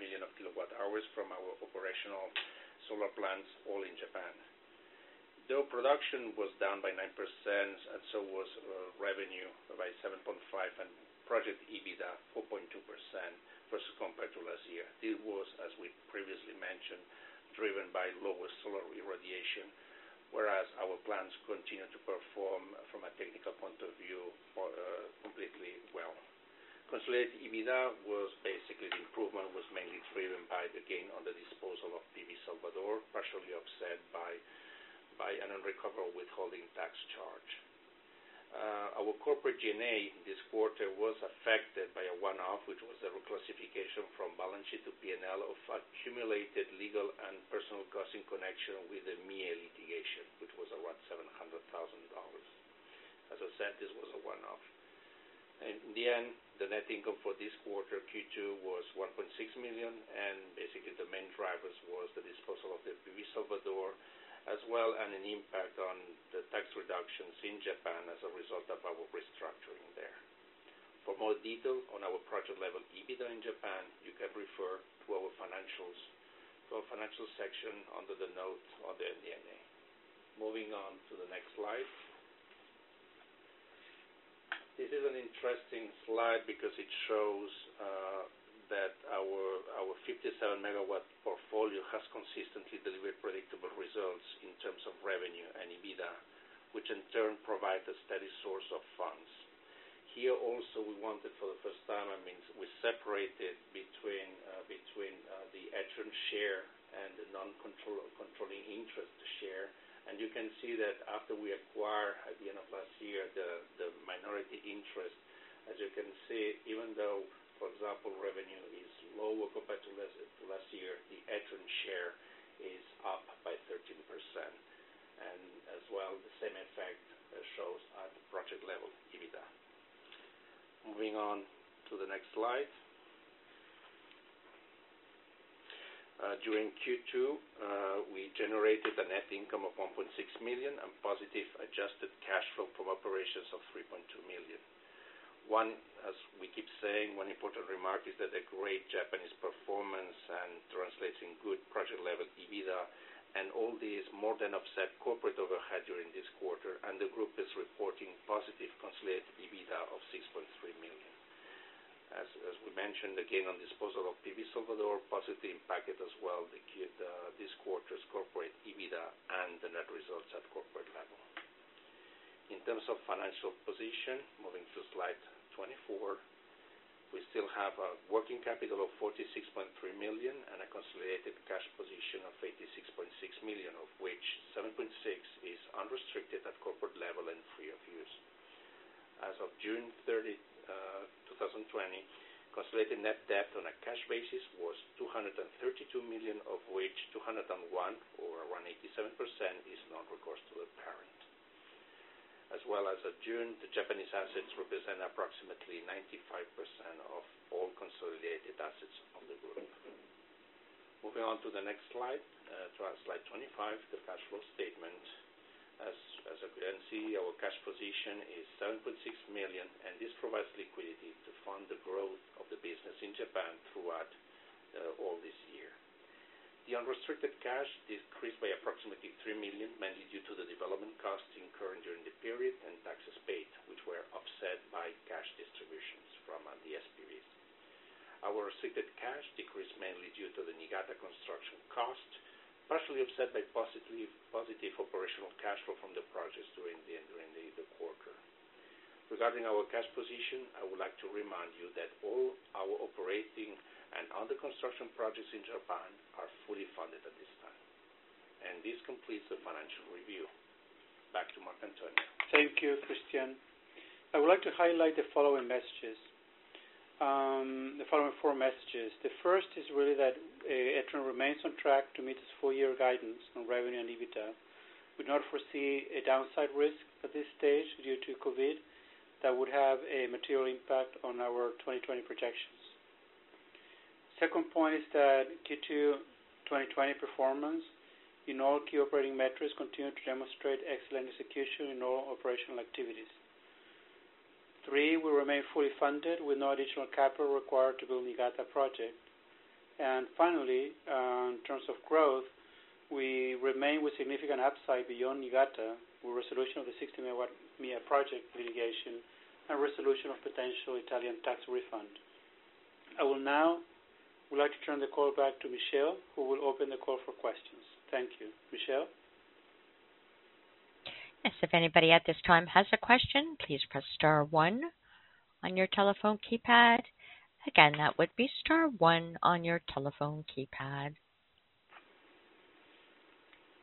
million 0.00 0.24
kilowatt 0.40 0.72
hours 0.80 1.04
from 1.12 1.28
our 1.28 1.50
operational 1.60 2.32
solar 2.88 3.12
plants, 3.14 3.46
all 3.68 3.84
in 3.84 3.92
Japan. 4.00 4.32
Though 5.48 5.64
production 5.64 6.36
was 6.36 6.52
down 6.60 6.84
by 6.84 6.92
9%, 6.92 7.00
and 7.08 8.02
so 8.12 8.20
was 8.20 8.44
uh, 8.60 8.92
revenue 9.00 9.48
by 9.80 9.88
7.5, 10.04 10.36
and 10.76 10.92
project 11.24 11.56
EBITDA 11.72 12.36
4.2% 12.36 12.68
versus 13.72 13.94
compared 13.96 14.28
to 14.36 14.44
last 14.44 14.60
year. 14.68 14.84
This 15.00 15.16
was, 15.24 15.48
as 15.64 15.72
we 15.80 15.88
previously 16.12 16.52
mentioned, 16.60 17.00
driven 17.56 17.88
by 17.96 18.12
lower 18.20 18.44
solar 18.60 18.84
irradiation, 18.92 19.72
whereas 20.36 20.68
our 20.84 21.00
plants 21.08 21.32
continue 21.48 21.88
to 21.96 22.00
perform 22.04 22.76
from 22.92 23.08
a 23.08 23.12
technical 23.16 23.56
point 23.56 23.80
of 23.80 23.88
view 23.96 24.28
uh, 24.60 24.68
completely 25.24 25.80
well. 25.96 26.12
Consolidated 26.92 27.40
EBITDA 27.40 28.04
was 28.04 28.28
basically, 28.44 28.92
the 28.92 29.00
improvement 29.00 29.48
was 29.56 29.64
mainly 29.72 30.00
driven 30.12 30.44
by 30.52 30.68
the 30.76 30.84
gain 30.84 31.08
on 31.16 31.24
the 31.24 31.32
disposal 31.40 31.96
of 31.96 32.04
PV 32.12 32.36
Salvador, 32.44 33.00
partially 33.16 33.56
offset 33.56 33.96
by 34.12 34.36
an 35.26 35.50
unrecoverable 35.50 36.14
withholding 36.14 36.62
tax 36.78 36.94
charge. 37.14 37.50
Uh, 38.48 39.04
our 39.04 39.12
corporate 39.20 39.60
G&A 39.60 40.08
this 40.24 40.40
quarter 40.48 40.88
was 40.96 41.12
affected 41.20 41.92
by 41.92 42.00
a 42.08 42.16
one-off, 42.16 42.64
which 42.64 42.80
was 42.80 42.96
a 43.04 43.12
reclassification 43.12 44.08
from 44.16 44.32
balance 44.40 44.64
sheet 44.72 44.80
to 44.88 44.92
P&L 45.04 45.40
of 45.44 45.58
accumulated 45.68 46.64
legal 46.80 47.12
and 47.28 47.36
personal 47.52 47.84
costs 47.92 48.16
in 48.16 48.24
connection 48.24 48.80
with 48.88 49.04
the 49.04 49.20
Mie 49.28 49.52
litigation, 49.52 50.24
which 50.40 50.52
was 50.56 50.72
around 50.72 50.96
$700,000. 51.12 51.60
As 53.28 53.38
I 53.44 53.50
said, 53.60 53.76
this 53.76 53.92
was 54.00 54.08
a 54.16 54.20
one-off. 54.24 54.64
In 55.58 55.92
the 55.92 56.06
end, 56.08 56.32
the 56.56 56.70
net 56.70 56.86
income 56.88 57.18
for 57.20 57.34
this 57.36 57.52
quarter, 57.66 58.00
Q2, 58.08 58.62
was 58.64 58.86
1.6 58.94 59.28
million, 59.60 59.92
and 59.92 60.38
basically 60.54 60.94
the 60.96 61.06
main 61.10 61.26
drivers 61.34 61.74
was 61.90 62.08
the 62.14 62.24
disposal 62.24 62.78
of 62.78 62.80
the 62.86 62.94
PV 63.04 63.26
Salvador, 63.34 63.92
as 64.48 64.60
well, 64.68 64.96
and 64.96 65.12
an 65.12 65.24
impact 65.28 65.76
on 65.76 65.96
the 66.32 66.44
tax 66.52 66.68
reductions 66.76 67.36
in 67.44 67.60
Japan 67.60 68.08
as 68.08 68.20
a 68.24 68.32
result 68.32 68.64
of 68.72 68.80
our 68.84 69.04
restructuring 69.12 69.88
there. 69.96 70.16
For 71.04 71.16
more 71.16 71.36
detail 71.40 71.80
on 71.96 72.04
our 72.04 72.20
project-level 72.28 72.84
EBITDA 72.92 73.26
in 73.32 73.40
Japan, 73.40 73.82
you 74.04 74.12
can 74.16 74.28
refer 74.36 74.80
to 74.80 75.06
our 75.16 75.32
financial 75.40 75.88
section 77.40 77.72
under 77.96 78.12
the 78.20 78.28
note 78.36 78.64
on 78.84 78.92
the 79.00 79.08
MD&A. 79.08 79.58
Moving 80.36 80.72
on 80.76 81.00
to 81.08 81.16
the 81.16 81.28
next 81.32 81.48
slide. 81.56 81.88
This 84.76 84.92
is 84.94 85.02
an 85.02 85.18
interesting 85.18 85.90
slide 86.06 86.46
because 86.46 86.70
it 86.78 86.86
shows 87.10 87.50
uh, 87.82 88.22
that 88.68 88.96
our 89.12 89.92
57 90.04 90.32
MW 90.60 91.00
portfolio 91.24 91.80
has 91.92 92.04
consistently 92.12 92.80
delivered 92.84 93.16
predictable 93.20 93.72
results 93.76 94.24
in 94.44 94.52
terms 94.60 94.80
of 94.88 94.94
revenue 95.04 95.48
and 95.60 95.72
EBITDA, 95.72 96.12
which 96.76 96.88
in 96.92 97.00
turn 97.12 97.36
provide 97.44 97.84
a 97.88 97.96
steady 98.08 98.28
source 98.44 98.66
of 98.72 98.80
funds. 98.96 99.30
Here 100.16 100.34
also, 100.34 100.82
we 100.82 100.96
wanted 100.98 101.30
for 101.38 101.52
the 101.52 101.60
first 101.62 101.78
time, 101.86 102.08
I 102.08 102.18
mean 102.24 102.36
we 102.56 102.66
separated 102.80 103.54
between 103.70 104.34
uh, 104.50 104.64
uh, 104.64 105.44
the 105.54 105.64
Etrion 105.72 106.10
share 106.32 106.66
and 107.04 107.10
the 107.20 107.26
non-controlling 107.30 108.64
interest 108.66 109.12
share. 109.38 109.70
And 110.08 110.16
you 110.16 110.32
can 110.32 110.48
see 110.64 110.72
that 110.80 111.04
after 111.12 111.36
we 111.36 111.52
acquire, 111.52 112.16
at 112.24 112.32
the 112.40 112.48
end 112.48 112.56
of 112.56 112.64
last 112.72 112.88
year, 112.96 113.28
the 113.36 113.92
minority 114.08 114.56
interest, 114.64 115.12
as 115.68 115.76
you 115.76 115.92
can 115.92 116.08
see, 116.26 116.56
even 116.64 116.96
though, 116.96 117.28
for 117.58 117.68
example, 117.74 118.14
revenue 118.18 118.64
is 118.74 118.90
lower 119.18 119.50
compared 119.50 119.82
to 119.82 119.92
last 120.48 120.66
year, 120.72 120.98
the 121.10 121.20
Etrion 121.28 121.66
share 121.84 122.14
is 122.62 122.82
up 123.04 123.26
by 123.42 123.54
13%. 123.70 123.82
And 125.18 125.42
as 125.74 125.82
well, 125.90 126.14
the 126.14 126.34
same 126.38 126.54
effect 126.54 127.02
shows 127.58 127.82
at 128.02 128.10
the 128.14 128.22
project 128.30 128.62
level 128.62 128.90
EBITDA. 129.10 129.44
Moving 130.86 131.18
on 131.18 131.42
to 131.90 131.98
the 131.98 132.06
next 132.06 132.30
slide. 132.32 132.70
Uh, 136.18 136.34
during 136.42 136.74
Q2, 136.82 137.14
uh, 137.14 138.02
we 138.10 138.34
generated 138.34 138.90
a 138.98 139.06
net 139.06 139.30
income 139.30 139.62
of 139.62 139.70
1.6 139.78 140.02
million 140.42 140.74
and 140.82 140.90
positive 140.98 141.46
adjusted 141.62 142.10
cash 142.26 142.42
flow 142.58 142.66
from 142.74 142.90
operations 142.90 143.46
of 143.54 143.62
$3.2 143.70 144.02
million. 144.26 144.58
One, 145.48 145.72
as 146.04 146.12
we 146.36 146.52
keep 146.52 146.68
saying, 146.84 147.16
one 147.16 147.32
important 147.32 147.64
remark 147.72 148.04
is 148.04 148.12
that 148.20 148.36
the 148.36 148.44
great 148.52 148.84
Japanese 148.92 149.32
performance 149.40 150.16
and 150.28 150.60
translating 150.68 151.40
good 151.40 151.56
project-level 151.72 152.28
EBITDA, 152.36 152.80
and 153.36 153.52
all 153.52 153.76
these 153.76 154.04
more 154.12 154.36
than 154.40 154.56
offset 154.56 154.88
corporate 155.04 155.36
overhead 155.36 155.84
during 155.84 156.08
this 156.16 156.24
quarter, 156.40 156.80
and 156.88 156.96
the 156.96 157.12
group 157.12 157.32
is 157.36 157.48
reporting 157.60 158.12
positive 158.24 158.72
consolidated 158.80 159.28
EBITDA 159.40 159.80
of 159.92 160.00
$6.3 160.12 160.44
million. 160.80 161.12
As 162.16 162.56
we 162.64 162.72
mentioned, 162.72 163.20
again, 163.20 163.44
on 163.44 163.60
disposal 163.60 164.08
of 164.08 164.16
PV 164.24 164.40
Salvador, 164.56 165.04
positively 165.12 165.52
impacted 165.60 166.00
as 166.00 166.12
well 166.24 166.48
this 167.36 167.52
quarter's 167.64 168.00
corporate 168.08 168.56
EBITDA 168.64 169.04
and 169.44 169.60
the 169.60 169.68
net 169.76 169.88
results 169.92 170.28
at 170.32 170.40
corporate 170.52 170.88
level. 170.96 171.20
In 172.48 172.64
terms 172.64 172.88
of 172.88 172.96
financial 173.04 173.52
position, 173.68 174.24
moving 174.40 174.64
to 174.72 174.80
slide 174.96 175.20
24, 175.58 176.22
we 177.10 177.18
still 177.34 177.50
have 177.50 177.74
a 177.82 177.98
working 178.12 178.38
capital 178.46 178.84
of 178.84 178.94
46.3 179.02 179.66
million 179.98 180.36
and 180.54 180.62
a 180.62 180.68
consolidated 180.70 181.34
cash 181.50 181.66
position 181.74 182.22
of 182.22 182.36
86.6 182.38 183.10
million, 183.42 183.74
of 183.82 183.90
which 183.98 184.22
$7.6 184.54 184.70
million 184.78 184.86
is 185.42 185.60
unrestricted 185.74 186.46
at 186.46 186.54
corporate 186.62 186.94
level 187.00 187.26
and 187.26 187.40
free 187.58 187.74
of 187.74 187.80
use. 187.90 188.14
As 189.24 189.34
of 189.42 189.50
June 189.58 189.90
30, 190.06 190.38
2020, 191.34 191.66
uh, 191.66 192.06
consolidated 192.54 193.02
net 193.02 193.18
debt 193.26 193.50
on 193.58 193.66
a 193.66 193.74
cash 193.82 193.98
basis 194.06 194.44
was 194.62 194.78
232 195.02 195.42
million, 196.06 196.38
of 196.46 196.62
which 196.70 196.94
$201 197.10 197.50
million, 197.50 197.98
or 198.22 198.46
around 198.46 198.70
87%, 198.70 199.16
is 199.66 199.80
non-recourse 199.90 200.42
to 200.52 200.62
the 200.62 200.68
parent. 200.86 201.17
As 202.48 202.64
well 202.64 202.88
as 202.88 202.96
of 203.04 203.12
June, 203.20 203.54
the 203.60 203.68
Japanese 203.76 204.08
assets 204.12 204.48
represent 204.56 205.04
approximately 205.04 205.84
95% 205.84 206.48
of 207.12 207.22
all 207.52 207.68
consolidated 207.76 208.56
assets 208.56 208.96
of 209.16 209.22
the 209.28 209.36
group. 209.44 209.68
Moving 211.04 211.22
on 211.22 211.38
to 211.44 211.52
the 211.52 211.60
next 211.62 211.84
slide 211.92 212.24
uh, 212.48 212.96
slide 213.04 213.22
25, 213.28 213.92
the 213.92 214.00
cash 214.08 214.22
flow 214.32 214.40
statement. 214.56 215.04
As 215.78 215.94
as 216.26 216.36
you 216.42 216.50
can 216.58 216.78
see, 216.90 217.14
our 217.14 217.32
cash 217.38 217.54
position 217.62 218.20
is 218.34 218.44
7.6 218.58 218.98
million, 219.30 219.64
and 219.86 219.94
this 220.02 220.10
provides 220.18 220.50
liquidity 220.58 221.14
to 221.24 221.30
fund 221.46 221.64
the 221.70 221.78
growth 221.86 222.20
of 222.36 222.44
the 222.50 222.58
business 222.60 222.98
in 223.00 223.14
Japan 223.14 223.54
throughout 223.70 224.10
uh, 224.74 225.00
all 225.00 225.16
this 225.22 225.38
year. 225.54 225.70
The 226.68 226.76
unrestricted 226.76 227.32
cash 227.40 227.64
decreased 227.88 228.36
by 228.44 228.52
approximately 228.52 229.16
3 229.24 229.40
million, 229.40 229.72
mainly 229.80 230.04
due 230.12 230.20
to 230.28 230.36
the 230.36 230.44
development 230.44 230.92
costs 231.00 231.32
incurred 231.32 231.80
during 231.80 232.04
the 232.04 232.12
period 232.20 232.60
and 232.68 232.76
taxes 232.84 233.16
paid, 233.24 233.48
which 233.72 233.80
were 233.88 234.04
offset 234.12 234.60
by 234.68 234.92
cash 235.08 235.24
distributions 235.40 236.12
from 236.28 236.44
the 236.44 236.76
SPVs. 236.76 237.24
Our 238.20 238.52
restricted 238.52 238.84
cash 239.00 239.24
decreased 239.40 239.80
mainly 239.80 240.12
due 240.12 240.28
to 240.36 240.44
the 240.44 240.52
Niigata 240.60 240.92
construction 241.00 241.56
cost, 241.72 242.10
partially 242.68 243.00
offset 243.00 243.32
by 243.32 243.48
positive 243.56 244.74
operational 244.76 245.32
cash 245.40 245.64
flow 245.64 245.80
from 245.80 245.96
the 245.96 246.04
projects 246.12 246.52
during 246.52 246.76
the 246.84 247.64
quarter. 247.80 248.12
Regarding 249.08 249.48
our 249.48 249.64
cash 249.72 249.88
position, 249.96 250.44
I 250.60 250.68
would 250.68 250.76
like 250.76 251.00
to 251.00 251.08
remind 251.16 251.48
you 251.56 251.72
that 251.80 251.88
all 252.04 252.36
our 252.52 252.76
operating 252.84 253.56
and 253.96 254.04
under-construction 254.12 254.92
projects 254.92 255.30
in 255.32 255.40
Japan 255.46 255.88
are 256.20 256.28
fully 256.44 256.68
funded 256.76 257.00
at 257.04 257.14
this 257.16 257.32
time. 257.40 257.62
And 258.44 258.60
this 258.60 258.78
completes 258.84 259.24
the 259.32 259.40
financial 259.40 259.84
review. 259.94 260.28
Back 261.16 261.32
to 261.34 261.40
Marc-Antonio. 261.40 261.96
Thank 262.28 262.60
you, 262.60 262.76
Christian. 262.84 263.38
I 264.12 264.20
would 264.20 264.28
like 264.28 264.44
to 264.44 264.52
highlight 264.56 264.96
the 264.96 265.08
following 265.12 265.48
messages. 265.48 265.96
Um, 266.98 267.78
the 267.78 267.86
following 267.86 268.12
four 268.18 268.34
messages. 268.34 268.90
The 269.06 269.14
first 269.22 269.46
is 269.54 269.64
really 269.70 269.94
that 269.94 270.18
uh, 270.18 270.50
Etrion 270.50 271.06
remains 271.06 271.38
on 271.46 271.54
track 271.62 271.86
to 271.94 272.02
meet 272.02 272.18
its 272.18 272.32
full-year 272.42 272.74
guidance 272.74 273.22
on 273.38 273.46
revenue 273.46 273.78
and 273.78 273.86
EBITDA. 273.86 274.34
We 274.98 275.06
do 275.06 275.14
not 275.14 275.22
foresee 275.30 275.86
a 275.94 276.02
downside 276.02 276.50
risk 276.58 276.82
at 277.06 277.14
this 277.14 277.26
stage 277.38 277.70
due 277.86 278.02
to 278.02 278.18
COVID 278.18 278.58
that 279.22 279.30
would 279.30 279.48
have 279.48 279.78
a 279.86 280.10
material 280.10 280.50
impact 280.50 280.98
on 281.06 281.22
our 281.22 281.54
2020 281.62 282.02
projections. 282.02 282.57
Second 284.18 284.50
point 284.50 284.74
is 284.74 284.86
that 284.92 285.30
Q2 285.46 286.02
2020 286.50 286.94
performance 286.98 287.62
in 288.26 288.40
all 288.40 288.58
key 288.66 288.78
operating 288.78 289.16
metrics 289.16 289.54
continue 289.56 289.94
to 289.94 290.02
demonstrate 290.04 290.60
excellent 290.66 291.06
execution 291.08 291.70
in 291.76 291.82
all 291.82 292.10
operational 292.10 292.58
activities. 292.58 293.08
Three, 294.66 294.98
we 295.00 295.08
remain 295.08 295.46
fully 295.54 295.72
funded 295.80 296.18
with 296.20 296.36
no 296.36 296.52
additional 296.52 296.90
capital 296.92 297.32
required 297.32 297.78
to 297.80 297.86
build 297.86 298.04
Niigata 298.04 298.44
project. 298.52 298.98
And 299.80 300.04
finally, 300.18 300.74
uh, 300.84 301.32
in 301.32 301.40
terms 301.46 301.64
of 301.70 301.80
growth, 301.88 302.28
we 302.90 303.38
remain 303.40 303.80
with 303.86 303.94
significant 303.96 304.40
upside 304.42 304.88
beyond 304.88 305.22
Niigata 305.22 305.78
with 306.02 306.12
resolution 306.12 306.60
of 306.60 306.66
the 306.66 306.76
60 306.82 307.00
MW 307.00 307.30
Mie 307.62 307.80
project 307.86 308.28
litigation 308.36 309.00
and 309.48 309.56
resolution 309.56 310.10
of 310.12 310.20
potential 310.20 310.76
Italian 310.76 311.16
tax 311.24 311.40
refund. 311.48 311.88
I 313.00 313.06
will 313.06 313.20
now 313.20 313.62
like 314.36 314.52
to 314.52 314.66
turn 314.66 314.80
the 314.80 314.92
call 314.92 315.12
back 315.16 315.40
to 315.40 315.48
Michelle, 315.48 315.96
who 316.14 316.28
will 316.28 316.44
open 316.44 316.68
the 316.68 316.76
call 316.76 316.98
for 317.06 317.12
questions. 317.12 317.64
Thank 317.90 318.10
you. 318.20 318.28
Michelle? 318.52 318.86
Yes, 321.24 321.32
if 321.42 321.54
anybody 321.54 321.90
at 321.90 322.02
this 322.06 322.20
time 322.26 322.46
has 322.46 322.66
a 322.72 322.76
question, 322.76 323.36
please 323.46 323.60
press 323.70 323.84
star 323.94 324.24
one 324.24 324.60
on 325.42 325.56
your 325.56 325.66
telephone 325.68 326.18
keypad. 326.30 326.80
Again, 327.46 327.72
that 327.78 327.96
would 327.96 328.10
be 328.16 328.28
star 328.40 328.68
one 328.78 329.16
on 329.22 329.44
your 329.44 329.62
telephone 329.72 330.24
keypad. 330.36 330.90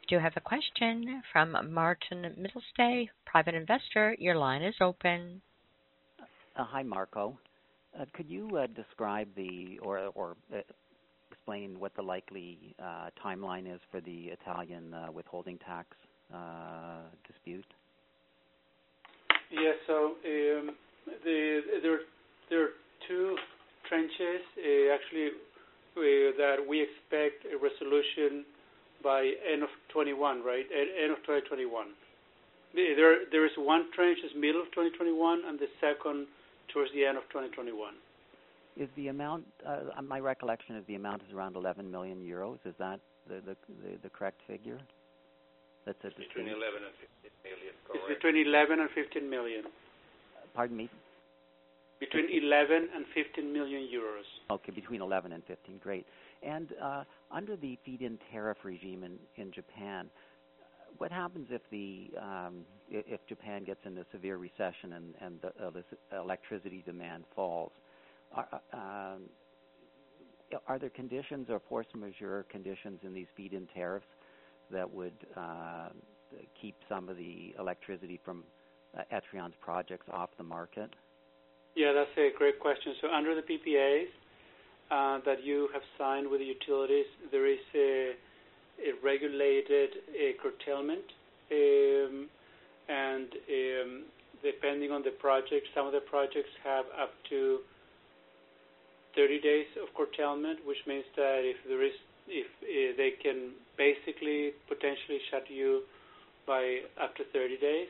We 0.01 0.17
do 0.17 0.19
have 0.19 0.33
a 0.35 0.41
question 0.41 1.21
from 1.31 1.55
Martin 1.71 2.25
Mittelstaedt, 2.39 3.09
private 3.25 3.55
investor. 3.55 4.15
Your 4.19 4.35
line 4.35 4.63
is 4.63 4.75
open. 4.81 5.41
Uh, 6.55 6.63
hi, 6.63 6.83
Marco. 6.83 7.37
Uh, 7.99 8.05
could 8.13 8.29
you 8.29 8.49
uh, 8.57 8.67
describe 8.75 9.27
the 9.35 9.79
or 9.81 10.11
uh, 10.53 10.57
explain 11.31 11.79
what 11.79 11.95
the 11.95 12.01
likely 12.01 12.75
timeline 13.23 13.73
is 13.73 13.79
for 13.91 14.01
the 14.01 14.31
Italian 14.33 14.93
withholding 15.13 15.57
tax 15.59 15.95
dispute? 17.27 17.65
Yes. 19.51 19.75
So 19.87 20.15
um, 20.25 20.71
there 21.23 21.99
there 22.49 22.63
are 22.63 22.69
two 23.07 23.35
tranches, 23.91 24.43
actually, 24.93 25.29
that 25.95 26.57
we 26.67 26.81
expect 26.81 27.45
a 27.45 27.57
resolution 27.57 28.43
by 29.03 29.31
end 29.51 29.63
of 29.63 29.69
2021, 29.93 30.43
right? 30.43 30.65
End 30.73 31.11
of 31.11 31.19
2021. 31.19 31.87
There 32.73 33.45
is 33.45 33.51
one 33.57 33.85
tranche 33.95 34.19
is 34.25 34.31
middle 34.35 34.61
of 34.61 34.67
2021, 34.71 35.41
and 35.47 35.59
the 35.59 35.67
second 35.79 36.27
towards 36.73 36.91
the 36.93 37.05
end 37.05 37.17
of 37.17 37.23
2021. 37.29 37.93
Is 38.77 38.89
the 38.95 39.07
amount? 39.07 39.45
Uh, 39.65 40.01
my 40.01 40.19
recollection 40.19 40.75
is 40.75 40.83
the 40.87 40.95
amount 40.95 41.21
is 41.27 41.33
around 41.33 41.55
11 41.55 41.89
million 41.89 42.19
euros. 42.19 42.59
Is 42.65 42.75
that 42.79 42.99
the 43.27 43.35
the, 43.35 43.55
the, 43.83 43.97
the 44.03 44.09
correct 44.09 44.41
figure? 44.47 44.79
That's 45.85 45.97
at 46.03 46.17
between 46.17 46.47
11 46.47 46.81
and 46.81 46.95
15 47.23 47.31
million. 47.45 47.73
Correct. 47.87 48.03
It's 48.09 48.15
between 48.17 48.47
11 48.47 48.79
and 48.79 48.89
15 48.89 49.29
million. 49.29 49.63
Pardon 50.53 50.77
me. 50.77 50.89
Between 51.99 52.25
11 52.29 52.89
and 52.93 53.05
15 53.13 53.53
million 53.53 53.81
euros. 53.83 54.27
Okay, 54.51 54.71
between 54.71 55.01
11 55.01 55.31
and 55.31 55.43
15. 55.45 55.77
Great. 55.77 56.05
And 56.43 56.69
uh, 56.81 57.03
under 57.31 57.55
the 57.55 57.77
feed-in 57.85 58.19
tariff 58.31 58.57
regime 58.63 59.03
in, 59.03 59.17
in 59.37 59.51
Japan, 59.51 60.09
what 60.97 61.11
happens 61.11 61.47
if 61.49 61.61
the 61.71 62.11
um, 62.21 62.65
if 62.89 63.19
Japan 63.27 63.63
gets 63.63 63.79
into 63.85 64.05
severe 64.11 64.37
recession 64.37 64.93
and, 64.93 65.13
and 65.21 65.39
the 65.41 65.83
uh, 66.13 66.21
electricity 66.21 66.83
demand 66.85 67.23
falls? 67.35 67.71
Are, 68.33 68.47
uh, 68.51 68.77
um, 68.77 69.21
are 70.67 70.79
there 70.79 70.89
conditions 70.89 71.47
or 71.49 71.59
force 71.67 71.87
majeure 71.95 72.45
conditions 72.49 72.99
in 73.03 73.13
these 73.13 73.27
feed-in 73.35 73.67
tariffs 73.73 74.05
that 74.71 74.89
would 74.89 75.13
uh, 75.35 75.89
keep 76.59 76.75
some 76.87 77.09
of 77.09 77.17
the 77.17 77.53
electricity 77.59 78.19
from 78.23 78.43
uh, 78.97 79.01
Etrion's 79.11 79.55
projects 79.61 80.07
off 80.11 80.29
the 80.37 80.43
market? 80.43 80.89
Yeah, 81.75 81.91
that's 81.93 82.17
a 82.17 82.29
great 82.37 82.59
question. 82.59 82.93
So 83.01 83.09
under 83.09 83.35
the 83.35 83.41
PPAs 83.41 84.05
uh, 84.91 85.19
that 85.25 85.43
you 85.43 85.69
have 85.73 85.81
signed 85.97 86.29
with 86.29 86.39
the 86.39 86.45
utilities, 86.45 87.05
there 87.31 87.47
is 87.47 87.59
a, 87.75 88.11
a 88.79 88.91
regulated 89.05 89.89
curtailment, 90.41 91.05
um, 91.51 92.27
and 92.89 93.27
um, 93.31 94.03
depending 94.43 94.91
on 94.91 95.03
the 95.03 95.11
project, 95.11 95.67
some 95.73 95.87
of 95.87 95.93
the 95.93 96.01
projects 96.01 96.51
have 96.63 96.85
up 96.99 97.11
to 97.29 97.59
30 99.15 99.41
days 99.41 99.65
of 99.81 99.87
curtailment, 99.95 100.59
which 100.65 100.77
means 100.85 101.05
that 101.15 101.41
if 101.43 101.57
there 101.67 101.83
is 101.83 101.93
if 102.27 102.47
uh, 102.65 102.97
they 102.97 103.13
can 103.21 103.53
basically 103.77 104.51
potentially 104.67 105.21
shut 105.29 105.45
you 105.47 105.83
by 106.47 106.81
up 107.01 107.15
to 107.15 107.23
30 107.33 107.57
days, 107.57 107.87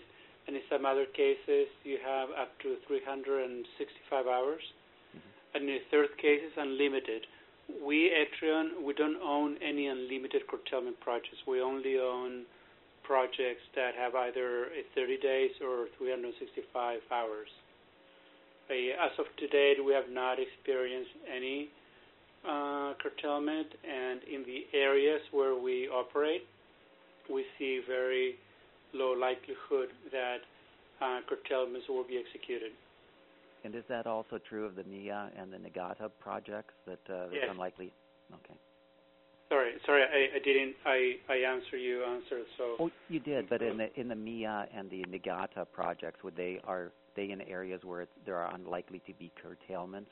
and 0.47 0.55
in 0.55 0.61
some 0.69 0.85
other 0.85 1.05
cases 1.05 1.67
you 1.83 1.97
have 2.03 2.29
up 2.35 2.51
to 2.61 2.75
365 2.87 4.27
hours, 4.27 4.61
mm-hmm. 4.61 5.55
and 5.55 5.69
in 5.69 5.79
the 5.79 5.85
third 5.89 6.11
case 6.17 6.43
it's 6.43 6.57
unlimited. 6.57 7.25
We 7.85 8.11
Etrion 8.13 8.83
we 8.83 8.93
don't 8.93 9.17
own 9.21 9.57
any 9.61 9.87
unlimited 9.87 10.47
curtailment 10.47 10.99
projects. 10.99 11.37
We 11.47 11.61
only 11.61 11.97
own 11.97 12.43
projects 13.03 13.61
that 13.75 13.93
have 13.95 14.15
either 14.15 14.67
30 14.95 15.17
days 15.17 15.51
or 15.61 15.87
365 15.97 16.99
hours. 17.11 17.49
As 18.69 19.11
of 19.19 19.25
today, 19.37 19.75
we 19.85 19.93
have 19.93 20.09
not 20.09 20.37
experienced 20.39 21.11
any 21.29 21.69
uh, 22.47 22.93
curtailment, 23.01 23.67
and 23.83 24.21
in 24.23 24.43
the 24.45 24.65
areas 24.77 25.21
where 25.31 25.55
we 25.55 25.87
operate, 25.87 26.41
we 27.31 27.45
see 27.57 27.81
very 27.87 28.35
low 28.93 29.13
likelihood 29.13 29.89
that 30.11 30.37
uh, 31.01 31.19
curtailments 31.29 31.87
will 31.89 32.03
be 32.07 32.17
executed. 32.17 32.71
And 33.65 33.73
is 33.73 33.83
that 33.89 34.05
also 34.05 34.37
true 34.47 34.63
of 34.63 34.75
the 34.75 34.83
Mie 34.83 35.09
and 35.35 35.51
the 35.51 35.57
Niigata 35.57 36.11
projects 36.19 36.75
that 36.85 36.99
uh, 37.09 37.25
yes. 37.33 37.45
unlikely? 37.49 37.91
Okay. 38.31 38.53
Sorry, 39.49 39.71
sorry, 39.87 40.03
I, 40.03 40.37
I 40.37 40.39
didn't. 40.39 40.75
I, 40.85 41.13
I 41.27 41.37
answer 41.37 41.75
you 41.75 42.03
answered 42.03 42.45
so. 42.57 42.75
Oh, 42.79 42.91
you 43.09 43.19
did, 43.19 43.49
but 43.49 43.63
in 43.63 43.77
the 43.77 43.99
in 43.99 44.07
the 44.07 44.15
Mie 44.15 44.67
and 44.71 44.89
the 44.91 45.03
Niigata 45.09 45.65
projects, 45.65 46.23
would 46.23 46.35
they 46.35 46.59
are 46.63 46.91
they 47.15 47.31
in 47.31 47.41
areas 47.41 47.81
where 47.83 48.05
there 48.25 48.37
are 48.37 48.53
unlikely 48.53 49.01
to 49.07 49.13
be 49.13 49.31
curtailments? 49.41 50.11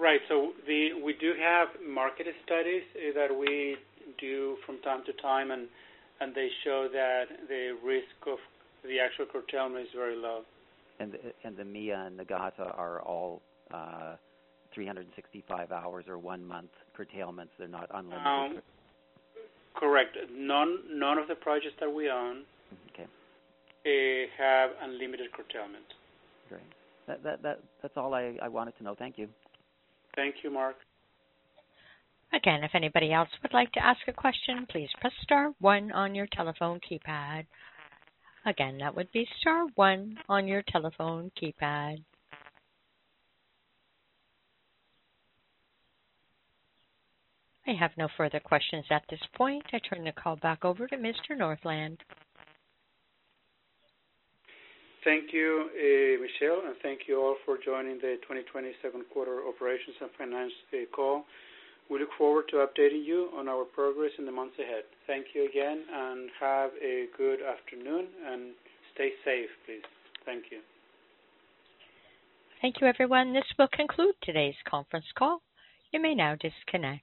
Right. 0.00 0.20
So 0.28 0.52
the 0.66 0.90
we 1.04 1.14
do 1.20 1.34
have 1.38 1.68
market 1.86 2.26
studies 2.46 2.82
uh, 2.96 3.12
that 3.14 3.34
we 3.38 3.76
do 4.18 4.56
from 4.64 4.80
time 4.80 5.02
to 5.04 5.12
time, 5.20 5.50
and 5.50 5.68
and 6.20 6.34
they 6.34 6.48
show 6.64 6.88
that 6.90 7.24
the 7.48 7.76
risk 7.84 8.26
of 8.26 8.38
the 8.84 9.00
actual 9.00 9.26
curtailment 9.26 9.84
is 9.84 9.92
very 9.94 10.16
low. 10.16 10.42
And 11.02 11.12
the, 11.12 11.18
and 11.44 11.56
the 11.56 11.64
Mie 11.64 11.92
and 11.94 12.16
Niigata 12.16 12.72
are 12.76 13.02
all 13.02 13.42
uh, 13.74 14.14
365 14.74 15.72
hours 15.72 16.04
or 16.08 16.18
one 16.18 16.44
month 16.46 16.70
curtailments. 16.96 17.52
They're 17.58 17.66
not 17.66 17.90
unlimited. 17.92 18.26
Um, 18.26 18.62
correct. 19.74 20.16
None 20.32 20.78
none 20.90 21.18
of 21.18 21.26
the 21.28 21.34
projects 21.34 21.74
that 21.80 21.92
we 21.92 22.08
own 22.08 22.42
okay. 22.92 23.04
uh, 23.04 24.28
have 24.38 24.70
unlimited 24.82 25.32
curtailment. 25.32 25.84
Great. 26.48 26.62
That, 27.08 27.22
that, 27.24 27.42
that, 27.42 27.58
that's 27.80 27.94
all 27.96 28.14
I, 28.14 28.36
I 28.40 28.48
wanted 28.48 28.76
to 28.78 28.84
know. 28.84 28.94
Thank 28.96 29.18
you. 29.18 29.28
Thank 30.14 30.36
you, 30.44 30.50
Mark. 30.52 30.76
Again, 32.32 32.62
if 32.62 32.70
anybody 32.74 33.12
else 33.12 33.28
would 33.42 33.52
like 33.52 33.72
to 33.72 33.84
ask 33.84 34.00
a 34.08 34.12
question, 34.12 34.66
please 34.70 34.88
press 35.00 35.12
star 35.22 35.50
one 35.58 35.90
on 35.92 36.14
your 36.14 36.26
telephone 36.32 36.80
keypad. 36.80 37.44
Again, 38.44 38.78
that 38.78 38.96
would 38.96 39.10
be 39.12 39.26
star 39.40 39.66
one 39.76 40.18
on 40.28 40.48
your 40.48 40.62
telephone 40.70 41.30
keypad. 41.40 42.02
I 47.66 47.72
have 47.78 47.92
no 47.96 48.08
further 48.16 48.40
questions 48.40 48.84
at 48.90 49.04
this 49.08 49.20
point. 49.36 49.62
I 49.72 49.78
turn 49.78 50.04
the 50.04 50.12
call 50.12 50.36
back 50.36 50.64
over 50.64 50.88
to 50.88 50.96
Mr. 50.96 51.38
Northland. 51.38 51.98
Thank 55.04 55.32
you, 55.32 55.68
uh, 55.70 56.22
Michelle, 56.22 56.62
and 56.66 56.76
thank 56.82 57.02
you 57.08 57.20
all 57.20 57.36
for 57.44 57.58
joining 57.64 57.96
the 57.96 58.18
2020 58.22 58.72
second 58.82 59.04
quarter 59.12 59.40
operations 59.48 59.96
and 60.00 60.10
finance 60.18 60.52
uh, 60.72 60.76
call. 60.94 61.24
We 61.92 61.98
look 61.98 62.08
forward 62.16 62.46
to 62.48 62.56
updating 62.56 63.04
you 63.04 63.28
on 63.36 63.48
our 63.48 63.64
progress 63.64 64.12
in 64.18 64.24
the 64.24 64.32
months 64.32 64.54
ahead. 64.58 64.84
Thank 65.06 65.26
you 65.34 65.46
again, 65.46 65.82
and 65.92 66.30
have 66.40 66.70
a 66.82 67.04
good 67.18 67.40
afternoon, 67.42 68.06
and 68.26 68.52
stay 68.94 69.10
safe, 69.26 69.50
please. 69.66 69.82
Thank 70.24 70.44
you. 70.50 70.60
Thank 72.62 72.80
you, 72.80 72.86
everyone. 72.86 73.34
This 73.34 73.44
will 73.58 73.68
conclude 73.74 74.14
today's 74.22 74.54
conference 74.66 75.04
call. 75.18 75.42
You 75.90 76.00
may 76.00 76.14
now 76.14 76.34
disconnect. 76.40 77.02